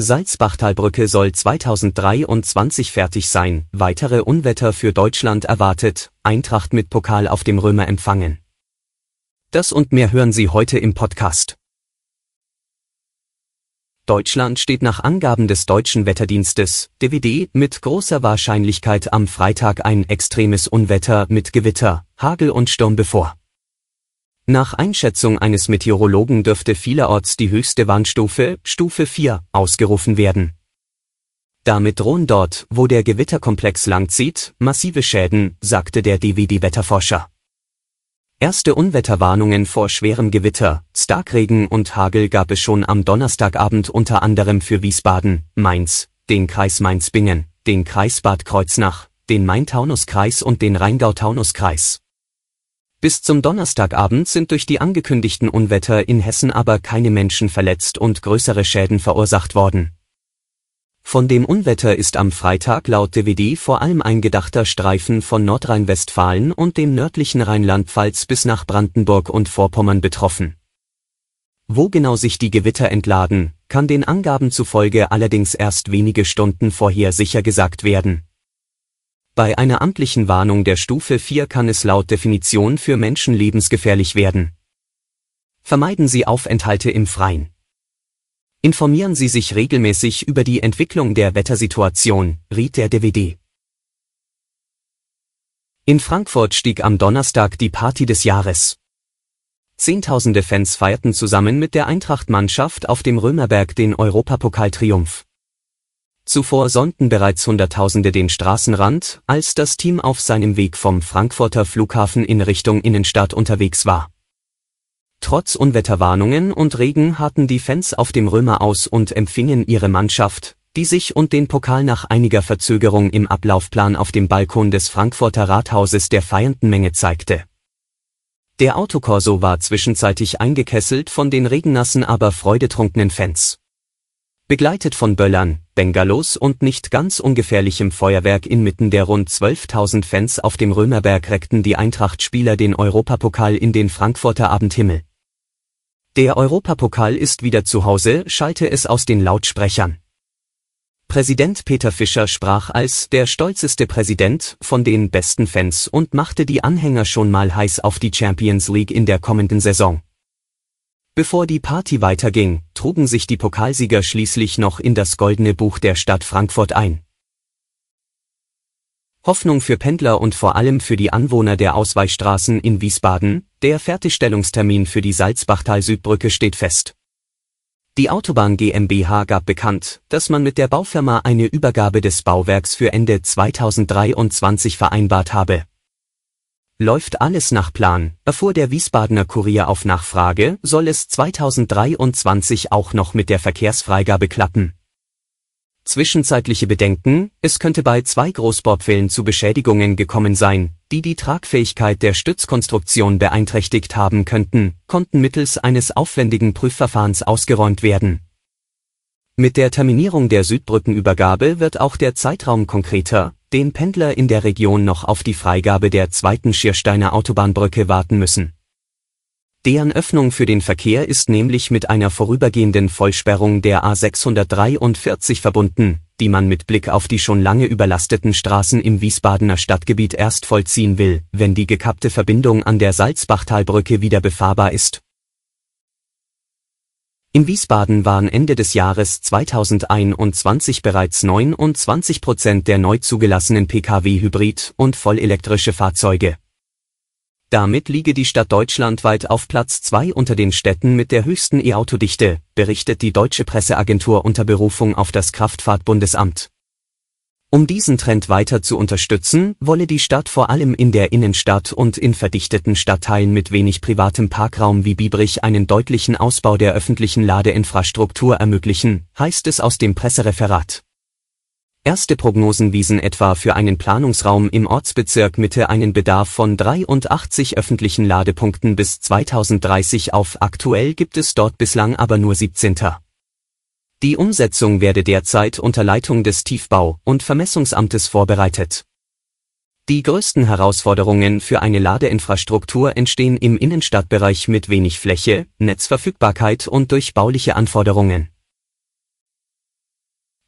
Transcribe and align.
Salzbachtalbrücke 0.00 1.08
soll 1.08 1.32
2023 1.32 2.92
fertig 2.92 3.28
sein, 3.28 3.66
weitere 3.72 4.20
Unwetter 4.20 4.72
für 4.72 4.92
Deutschland 4.92 5.44
erwartet, 5.44 6.10
Eintracht 6.22 6.72
mit 6.72 6.90
Pokal 6.90 7.28
auf 7.28 7.44
dem 7.44 7.58
Römer 7.58 7.88
empfangen. 7.88 8.38
Das 9.50 9.72
und 9.72 9.92
mehr 9.92 10.12
hören 10.12 10.32
Sie 10.32 10.48
heute 10.48 10.78
im 10.78 10.94
Podcast. 10.94 11.56
Deutschland 14.06 14.58
steht 14.58 14.82
nach 14.82 15.00
Angaben 15.00 15.46
des 15.46 15.66
deutschen 15.66 16.04
Wetterdienstes, 16.04 16.90
DWD, 17.00 17.48
mit 17.52 17.80
großer 17.80 18.22
Wahrscheinlichkeit 18.22 19.12
am 19.12 19.26
Freitag 19.26 19.84
ein 19.84 20.08
extremes 20.08 20.66
Unwetter 20.66 21.26
mit 21.28 21.52
Gewitter, 21.52 22.04
Hagel 22.16 22.50
und 22.50 22.70
Sturm 22.70 22.96
bevor. 22.96 23.39
Nach 24.52 24.74
Einschätzung 24.74 25.38
eines 25.38 25.68
Meteorologen 25.68 26.42
dürfte 26.42 26.74
vielerorts 26.74 27.36
die 27.36 27.50
höchste 27.50 27.86
Warnstufe, 27.86 28.58
Stufe 28.64 29.06
4, 29.06 29.44
ausgerufen 29.52 30.16
werden. 30.16 30.54
Damit 31.62 32.00
drohen 32.00 32.26
dort, 32.26 32.66
wo 32.68 32.88
der 32.88 33.04
Gewitterkomplex 33.04 33.86
langzieht, 33.86 34.52
massive 34.58 35.04
Schäden, 35.04 35.56
sagte 35.60 36.02
der 36.02 36.18
DWD-Wetterforscher. 36.18 37.28
Erste 38.40 38.74
Unwetterwarnungen 38.74 39.66
vor 39.66 39.88
schwerem 39.88 40.32
Gewitter, 40.32 40.82
Starkregen 40.96 41.68
und 41.68 41.94
Hagel 41.94 42.28
gab 42.28 42.50
es 42.50 42.58
schon 42.58 42.84
am 42.84 43.04
Donnerstagabend 43.04 43.88
unter 43.88 44.24
anderem 44.24 44.60
für 44.60 44.82
Wiesbaden, 44.82 45.44
Mainz, 45.54 46.08
den 46.28 46.48
Kreis 46.48 46.80
Mainz-Bingen, 46.80 47.44
den 47.68 47.84
Kreis 47.84 48.20
Bad 48.20 48.44
Kreuznach, 48.44 49.06
den 49.28 49.46
Main-Taunus-Kreis 49.46 50.42
und 50.42 50.60
den 50.60 50.74
Rheingau-Taunus-Kreis. 50.74 52.00
Bis 53.02 53.22
zum 53.22 53.40
Donnerstagabend 53.40 54.28
sind 54.28 54.50
durch 54.50 54.66
die 54.66 54.82
angekündigten 54.82 55.48
Unwetter 55.48 56.06
in 56.06 56.20
Hessen 56.20 56.50
aber 56.50 56.78
keine 56.78 57.10
Menschen 57.10 57.48
verletzt 57.48 57.96
und 57.96 58.20
größere 58.20 58.62
Schäden 58.62 58.98
verursacht 58.98 59.54
worden. 59.54 59.92
Von 61.02 61.26
dem 61.26 61.46
Unwetter 61.46 61.96
ist 61.96 62.18
am 62.18 62.30
Freitag 62.30 62.88
laut 62.88 63.16
DWD 63.16 63.58
vor 63.58 63.80
allem 63.80 64.02
ein 64.02 64.20
gedachter 64.20 64.66
Streifen 64.66 65.22
von 65.22 65.46
Nordrhein-Westfalen 65.46 66.52
und 66.52 66.76
dem 66.76 66.94
nördlichen 66.94 67.40
Rheinland-Pfalz 67.40 68.26
bis 68.26 68.44
nach 68.44 68.66
Brandenburg 68.66 69.30
und 69.30 69.48
Vorpommern 69.48 70.02
betroffen. 70.02 70.56
Wo 71.68 71.88
genau 71.88 72.16
sich 72.16 72.36
die 72.36 72.50
Gewitter 72.50 72.90
entladen, 72.90 73.54
kann 73.68 73.88
den 73.88 74.04
Angaben 74.04 74.50
zufolge 74.50 75.10
allerdings 75.10 75.54
erst 75.54 75.90
wenige 75.90 76.26
Stunden 76.26 76.70
vorher 76.70 77.12
sicher 77.12 77.42
gesagt 77.42 77.82
werden. 77.82 78.24
Bei 79.40 79.56
einer 79.56 79.80
amtlichen 79.80 80.28
Warnung 80.28 80.64
der 80.64 80.76
Stufe 80.76 81.18
4 81.18 81.46
kann 81.46 81.66
es 81.70 81.82
laut 81.82 82.10
Definition 82.10 82.76
für 82.76 82.98
Menschen 82.98 83.32
lebensgefährlich 83.32 84.14
werden. 84.14 84.52
Vermeiden 85.62 86.08
Sie 86.08 86.26
Aufenthalte 86.26 86.90
im 86.90 87.06
Freien. 87.06 87.48
Informieren 88.60 89.14
Sie 89.14 89.28
sich 89.28 89.54
regelmäßig 89.54 90.28
über 90.28 90.44
die 90.44 90.62
Entwicklung 90.62 91.14
der 91.14 91.34
Wettersituation, 91.34 92.36
riet 92.54 92.76
der 92.76 92.90
DWD. 92.90 93.38
In 95.86 96.00
Frankfurt 96.00 96.54
stieg 96.54 96.84
am 96.84 96.98
Donnerstag 96.98 97.56
die 97.56 97.70
Party 97.70 98.04
des 98.04 98.24
Jahres. 98.24 98.76
Zehntausende 99.78 100.42
Fans 100.42 100.76
feierten 100.76 101.14
zusammen 101.14 101.58
mit 101.58 101.72
der 101.72 101.86
Eintracht-Mannschaft 101.86 102.90
auf 102.90 103.02
dem 103.02 103.16
Römerberg 103.16 103.74
den 103.74 103.94
Europapokaltriumph. 103.94 105.24
Zuvor 106.30 106.68
sonnten 106.68 107.08
bereits 107.08 107.44
Hunderttausende 107.44 108.12
den 108.12 108.28
Straßenrand, 108.28 109.20
als 109.26 109.56
das 109.56 109.76
Team 109.76 109.98
auf 109.98 110.20
seinem 110.20 110.56
Weg 110.56 110.76
vom 110.76 111.02
Frankfurter 111.02 111.64
Flughafen 111.64 112.24
in 112.24 112.40
Richtung 112.40 112.82
Innenstadt 112.82 113.34
unterwegs 113.34 113.84
war. 113.84 114.12
Trotz 115.18 115.56
Unwetterwarnungen 115.56 116.52
und 116.52 116.78
Regen 116.78 117.18
hatten 117.18 117.48
die 117.48 117.58
Fans 117.58 117.94
auf 117.94 118.12
dem 118.12 118.28
Römer 118.28 118.62
aus 118.62 118.86
und 118.86 119.10
empfingen 119.10 119.66
ihre 119.66 119.88
Mannschaft, 119.88 120.54
die 120.76 120.84
sich 120.84 121.16
und 121.16 121.32
den 121.32 121.48
Pokal 121.48 121.82
nach 121.82 122.04
einiger 122.04 122.42
Verzögerung 122.42 123.10
im 123.10 123.26
Ablaufplan 123.26 123.96
auf 123.96 124.12
dem 124.12 124.28
Balkon 124.28 124.70
des 124.70 124.88
Frankfurter 124.88 125.48
Rathauses 125.48 126.10
der 126.10 126.22
feiernden 126.22 126.70
Menge 126.70 126.92
zeigte. 126.92 127.42
Der 128.60 128.76
Autokorso 128.76 129.42
war 129.42 129.58
zwischenzeitlich 129.58 130.40
eingekesselt 130.40 131.10
von 131.10 131.28
den 131.28 131.46
regennassen 131.46 132.04
aber 132.04 132.30
freudetrunkenen 132.30 133.10
Fans. 133.10 133.58
Begleitet 134.50 134.96
von 134.96 135.14
Böllern, 135.14 135.60
Bengalos 135.76 136.36
und 136.36 136.60
nicht 136.60 136.90
ganz 136.90 137.20
ungefährlichem 137.20 137.92
Feuerwerk 137.92 138.46
inmitten 138.46 138.90
der 138.90 139.04
rund 139.04 139.30
12.000 139.30 140.04
Fans 140.04 140.40
auf 140.40 140.56
dem 140.56 140.72
Römerberg 140.72 141.30
reckten 141.30 141.62
die 141.62 141.76
Eintracht-Spieler 141.76 142.56
den 142.56 142.74
Europapokal 142.74 143.54
in 143.54 143.72
den 143.72 143.88
Frankfurter 143.88 144.50
Abendhimmel. 144.50 145.02
Der 146.16 146.36
Europapokal 146.36 147.14
ist 147.14 147.44
wieder 147.44 147.64
zu 147.64 147.84
Hause, 147.84 148.24
schallte 148.26 148.68
es 148.68 148.86
aus 148.86 149.04
den 149.04 149.20
Lautsprechern. 149.20 149.98
Präsident 151.06 151.64
Peter 151.64 151.92
Fischer 151.92 152.26
sprach 152.26 152.70
als 152.70 153.08
der 153.08 153.26
stolzeste 153.26 153.86
Präsident 153.86 154.56
von 154.60 154.82
den 154.82 155.10
besten 155.12 155.46
Fans 155.46 155.86
und 155.86 156.12
machte 156.12 156.44
die 156.44 156.64
Anhänger 156.64 157.04
schon 157.04 157.30
mal 157.30 157.54
heiß 157.54 157.78
auf 157.78 158.00
die 158.00 158.10
Champions 158.12 158.66
League 158.66 158.90
in 158.90 159.06
der 159.06 159.20
kommenden 159.20 159.60
Saison. 159.60 160.02
Bevor 161.16 161.46
die 161.46 161.58
Party 161.58 162.00
weiterging, 162.00 162.62
trugen 162.72 163.08
sich 163.08 163.26
die 163.26 163.36
Pokalsieger 163.36 164.02
schließlich 164.02 164.58
noch 164.58 164.78
in 164.78 164.94
das 164.94 165.16
Goldene 165.16 165.54
Buch 165.54 165.80
der 165.80 165.96
Stadt 165.96 166.22
Frankfurt 166.22 166.72
ein. 166.72 167.00
Hoffnung 169.26 169.60
für 169.60 169.76
Pendler 169.76 170.20
und 170.20 170.34
vor 170.34 170.56
allem 170.56 170.80
für 170.80 170.96
die 170.96 171.12
Anwohner 171.12 171.56
der 171.56 171.74
Ausweichstraßen 171.74 172.60
in 172.60 172.80
Wiesbaden, 172.80 173.46
der 173.60 173.80
Fertigstellungstermin 173.80 174.86
für 174.86 175.02
die 175.02 175.12
Salzbachtal-Südbrücke 175.12 176.30
steht 176.30 176.56
fest. 176.56 176.94
Die 177.98 178.08
Autobahn 178.08 178.56
GmbH 178.56 179.24
gab 179.24 179.44
bekannt, 179.44 180.00
dass 180.08 180.30
man 180.30 180.44
mit 180.44 180.58
der 180.58 180.68
Baufirma 180.68 181.18
eine 181.24 181.46
Übergabe 181.46 182.00
des 182.00 182.22
Bauwerks 182.22 182.76
für 182.76 182.92
Ende 182.92 183.20
2023 183.20 184.78
vereinbart 184.78 185.34
habe. 185.34 185.64
Läuft 186.82 187.20
alles 187.20 187.52
nach 187.52 187.74
Plan, 187.74 188.12
erfuhr 188.24 188.54
der 188.54 188.70
Wiesbadener 188.70 189.26
Kurier 189.26 189.68
auf 189.68 189.84
Nachfrage, 189.84 190.58
soll 190.62 190.88
es 190.88 191.08
2023 191.08 192.72
auch 192.72 192.94
noch 192.94 193.12
mit 193.12 193.28
der 193.28 193.38
Verkehrsfreigabe 193.38 194.28
klappen. 194.28 194.72
Zwischenzeitliche 195.84 196.66
Bedenken, 196.66 197.32
es 197.42 197.58
könnte 197.58 197.82
bei 197.82 198.00
zwei 198.00 198.32
Großbordfällen 198.32 199.10
zu 199.10 199.24
Beschädigungen 199.24 199.94
gekommen 199.94 200.34
sein, 200.34 200.70
die 200.90 201.02
die 201.02 201.16
Tragfähigkeit 201.16 202.00
der 202.00 202.14
Stützkonstruktion 202.14 203.18
beeinträchtigt 203.18 203.94
haben 203.94 204.24
könnten, 204.24 204.72
konnten 204.86 205.20
mittels 205.20 205.58
eines 205.58 205.94
aufwendigen 205.94 206.54
Prüfverfahrens 206.54 207.22
ausgeräumt 207.22 207.82
werden. 207.82 208.20
Mit 209.36 209.58
der 209.58 209.70
Terminierung 209.70 210.30
der 210.30 210.44
Südbrückenübergabe 210.44 211.60
wird 211.60 211.78
auch 211.78 211.98
der 211.98 212.14
Zeitraum 212.14 212.66
konkreter, 212.66 213.34
den 213.52 213.72
Pendler 213.72 214.16
in 214.16 214.28
der 214.28 214.44
Region 214.44 214.84
noch 214.84 215.02
auf 215.02 215.24
die 215.24 215.34
Freigabe 215.34 215.90
der 215.90 216.10
zweiten 216.10 216.54
Schiersteiner 216.54 217.12
Autobahnbrücke 217.12 217.88
warten 217.88 218.16
müssen. 218.16 218.52
Deren 219.66 219.90
Öffnung 219.92 220.30
für 220.30 220.46
den 220.46 220.60
Verkehr 220.60 221.08
ist 221.08 221.28
nämlich 221.28 221.70
mit 221.70 221.90
einer 221.90 222.10
vorübergehenden 222.10 222.88
Vollsperrung 222.88 223.60
der 223.60 223.84
A643 223.84 225.40
verbunden, 225.40 225.98
die 226.20 226.28
man 226.28 226.46
mit 226.46 226.68
Blick 226.68 226.88
auf 226.88 227.08
die 227.08 227.18
schon 227.18 227.42
lange 227.42 227.66
überlasteten 227.66 228.34
Straßen 228.34 228.80
im 228.80 229.00
Wiesbadener 229.00 229.56
Stadtgebiet 229.56 230.14
erst 230.14 230.46
vollziehen 230.46 230.96
will, 230.96 231.22
wenn 231.32 231.54
die 231.54 231.66
gekappte 231.66 232.08
Verbindung 232.08 232.62
an 232.62 232.78
der 232.78 232.92
Salzbachtalbrücke 232.92 234.00
wieder 234.00 234.20
befahrbar 234.20 234.72
ist 234.72 235.02
in 237.32 237.46
Wiesbaden 237.46 238.04
waren 238.04 238.28
Ende 238.28 238.56
des 238.56 238.74
Jahres 238.74 239.20
2021 239.20 240.82
bereits 240.82 241.22
29 241.22 242.20
Prozent 242.20 242.66
der 242.66 242.78
neu 242.78 242.98
zugelassenen 242.98 243.68
Pkw-Hybrid- 243.68 244.74
und 244.76 244.96
vollelektrische 244.96 245.72
Fahrzeuge. 245.72 246.36
Damit 247.48 247.88
liege 247.88 248.14
die 248.14 248.24
Stadt 248.24 248.50
deutschlandweit 248.50 249.30
auf 249.30 249.46
Platz 249.46 249.80
2 249.82 250.12
unter 250.12 250.34
den 250.34 250.50
Städten 250.50 250.96
mit 250.96 251.12
der 251.12 251.24
höchsten 251.24 251.64
E-Autodichte, 251.64 252.38
berichtet 252.56 253.00
die 253.00 253.12
deutsche 253.12 253.44
Presseagentur 253.44 254.24
unter 254.24 254.44
Berufung 254.44 254.96
auf 254.96 255.12
das 255.12 255.30
Kraftfahrtbundesamt 255.30 256.50
um 257.52 257.66
diesen 257.66 257.98
Trend 257.98 258.28
weiter 258.28 258.62
zu 258.62 258.78
unterstützen, 258.78 259.56
wolle 259.58 259.88
die 259.88 259.98
Stadt 259.98 260.28
vor 260.28 260.50
allem 260.50 260.72
in 260.72 260.92
der 260.92 261.12
Innenstadt 261.12 261.72
und 261.72 261.98
in 261.98 262.14
verdichteten 262.14 262.76
Stadtteilen 262.76 263.32
mit 263.32 263.50
wenig 263.50 263.80
privatem 263.80 264.28
Parkraum 264.28 264.84
wie 264.84 264.94
Biebrich 264.94 265.42
einen 265.42 265.66
deutlichen 265.66 266.14
Ausbau 266.14 266.56
der 266.56 266.74
öffentlichen 266.74 267.24
Ladeinfrastruktur 267.24 268.36
ermöglichen, 268.36 269.06
heißt 269.18 269.48
es 269.48 269.58
aus 269.58 269.78
dem 269.78 269.96
Pressereferat. 269.96 270.82
Erste 271.82 272.14
Prognosen 272.14 272.72
wiesen 272.72 273.00
etwa 273.00 273.34
für 273.34 273.56
einen 273.56 273.78
Planungsraum 273.78 274.48
im 274.50 274.66
Ortsbezirk 274.66 275.38
Mitte 275.38 275.70
einen 275.70 275.92
Bedarf 275.92 276.28
von 276.28 276.56
83 276.56 277.58
öffentlichen 277.58 278.04
Ladepunkten 278.04 278.76
bis 278.76 279.00
2030 279.00 280.14
auf, 280.14 280.36
aktuell 280.40 280.94
gibt 280.94 281.16
es 281.16 281.34
dort 281.34 281.58
bislang 281.58 281.96
aber 281.96 282.18
nur 282.18 282.34
17. 282.34 282.76
Die 284.02 284.16
Umsetzung 284.16 284.80
werde 284.80 285.04
derzeit 285.04 285.58
unter 285.58 285.84
Leitung 285.84 286.24
des 286.24 286.42
Tiefbau- 286.42 286.98
und 287.04 287.22
Vermessungsamtes 287.22 288.06
vorbereitet. 288.06 288.86
Die 289.90 290.02
größten 290.02 290.46
Herausforderungen 290.46 291.42
für 291.42 291.60
eine 291.60 291.80
Ladeinfrastruktur 291.80 292.96
entstehen 292.96 293.36
im 293.36 293.58
Innenstadtbereich 293.58 294.48
mit 294.48 294.70
wenig 294.70 294.98
Fläche, 294.98 295.48
Netzverfügbarkeit 295.58 296.66
und 296.66 296.92
durch 296.92 297.12
bauliche 297.12 297.56
Anforderungen. 297.56 298.30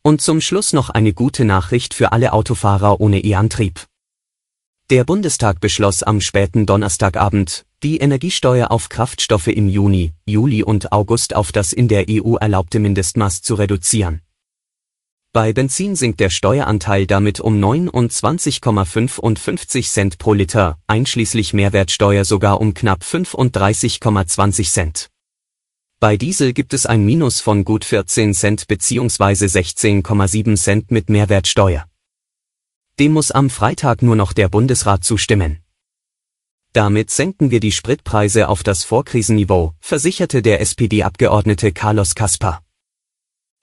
Und 0.00 0.22
zum 0.22 0.40
Schluss 0.40 0.72
noch 0.72 0.88
eine 0.88 1.12
gute 1.12 1.44
Nachricht 1.44 1.92
für 1.92 2.12
alle 2.12 2.32
Autofahrer 2.32 3.02
ohne 3.02 3.20
E-Antrieb. 3.20 3.84
Der 4.88 5.04
Bundestag 5.04 5.60
beschloss 5.60 6.02
am 6.02 6.22
späten 6.22 6.64
Donnerstagabend, 6.64 7.66
die 7.82 7.98
Energiesteuer 7.98 8.70
auf 8.70 8.88
Kraftstoffe 8.88 9.48
im 9.48 9.68
Juni, 9.68 10.12
Juli 10.24 10.62
und 10.62 10.92
August 10.92 11.34
auf 11.34 11.50
das 11.50 11.72
in 11.72 11.88
der 11.88 12.04
EU 12.08 12.36
erlaubte 12.36 12.78
Mindestmaß 12.78 13.42
zu 13.42 13.56
reduzieren. 13.56 14.20
Bei 15.32 15.52
Benzin 15.52 15.96
sinkt 15.96 16.20
der 16.20 16.30
Steueranteil 16.30 17.06
damit 17.06 17.40
um 17.40 17.58
29,55 17.58 19.90
Cent 19.90 20.18
pro 20.18 20.34
Liter, 20.34 20.78
einschließlich 20.86 21.54
Mehrwertsteuer 21.54 22.24
sogar 22.24 22.60
um 22.60 22.74
knapp 22.74 23.02
35,20 23.02 24.70
Cent. 24.70 25.08
Bei 25.98 26.16
Diesel 26.16 26.52
gibt 26.52 26.74
es 26.74 26.84
ein 26.84 27.04
Minus 27.04 27.40
von 27.40 27.64
gut 27.64 27.84
14 27.84 28.34
Cent 28.34 28.68
bzw. 28.68 29.46
16,7 29.46 30.56
Cent 30.56 30.90
mit 30.90 31.08
Mehrwertsteuer. 31.08 31.86
Dem 32.98 33.12
muss 33.12 33.30
am 33.30 33.48
Freitag 33.48 34.02
nur 34.02 34.16
noch 34.16 34.34
der 34.34 34.50
Bundesrat 34.50 35.02
zustimmen. 35.02 35.61
Damit 36.74 37.10
senken 37.10 37.50
wir 37.50 37.60
die 37.60 37.70
Spritpreise 37.70 38.48
auf 38.48 38.62
das 38.62 38.82
Vorkrisenniveau, 38.82 39.74
versicherte 39.78 40.40
der 40.40 40.62
SPD-Abgeordnete 40.62 41.70
Carlos 41.72 42.14
Kaspar. 42.14 42.62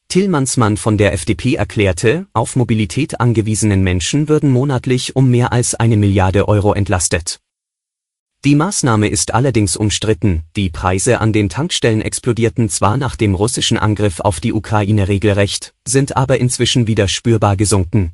Tillmannsmann 0.10 0.78
von 0.78 1.00
der 1.00 1.14
FDP 1.14 1.56
erklärte, 1.56 2.28
auf 2.34 2.56
Mobilität 2.56 3.20
angewiesenen 3.20 3.82
Menschen 3.82 4.30
würden 4.30 4.52
monatlich 4.52 5.16
um 5.16 5.32
mehr 5.32 5.52
als 5.52 5.74
eine 5.74 5.98
Milliarde 5.98 6.48
Euro 6.48 6.74
entlastet. 6.74 7.40
Die 8.46 8.54
Maßnahme 8.54 9.08
ist 9.08 9.34
allerdings 9.34 9.76
umstritten, 9.76 10.44
die 10.56 10.70
Preise 10.70 11.20
an 11.20 11.34
den 11.34 11.50
Tankstellen 11.50 12.02
explodierten 12.02 12.70
zwar 12.70 12.96
nach 12.98 13.16
dem 13.16 13.34
russischen 13.34 13.78
Angriff 13.80 14.20
auf 14.20 14.40
die 14.40 14.54
Ukraine 14.54 15.08
regelrecht, 15.08 15.74
sind 15.84 16.16
aber 16.16 16.40
inzwischen 16.40 16.86
wieder 16.86 17.08
spürbar 17.08 17.58
gesunken. 17.58 18.14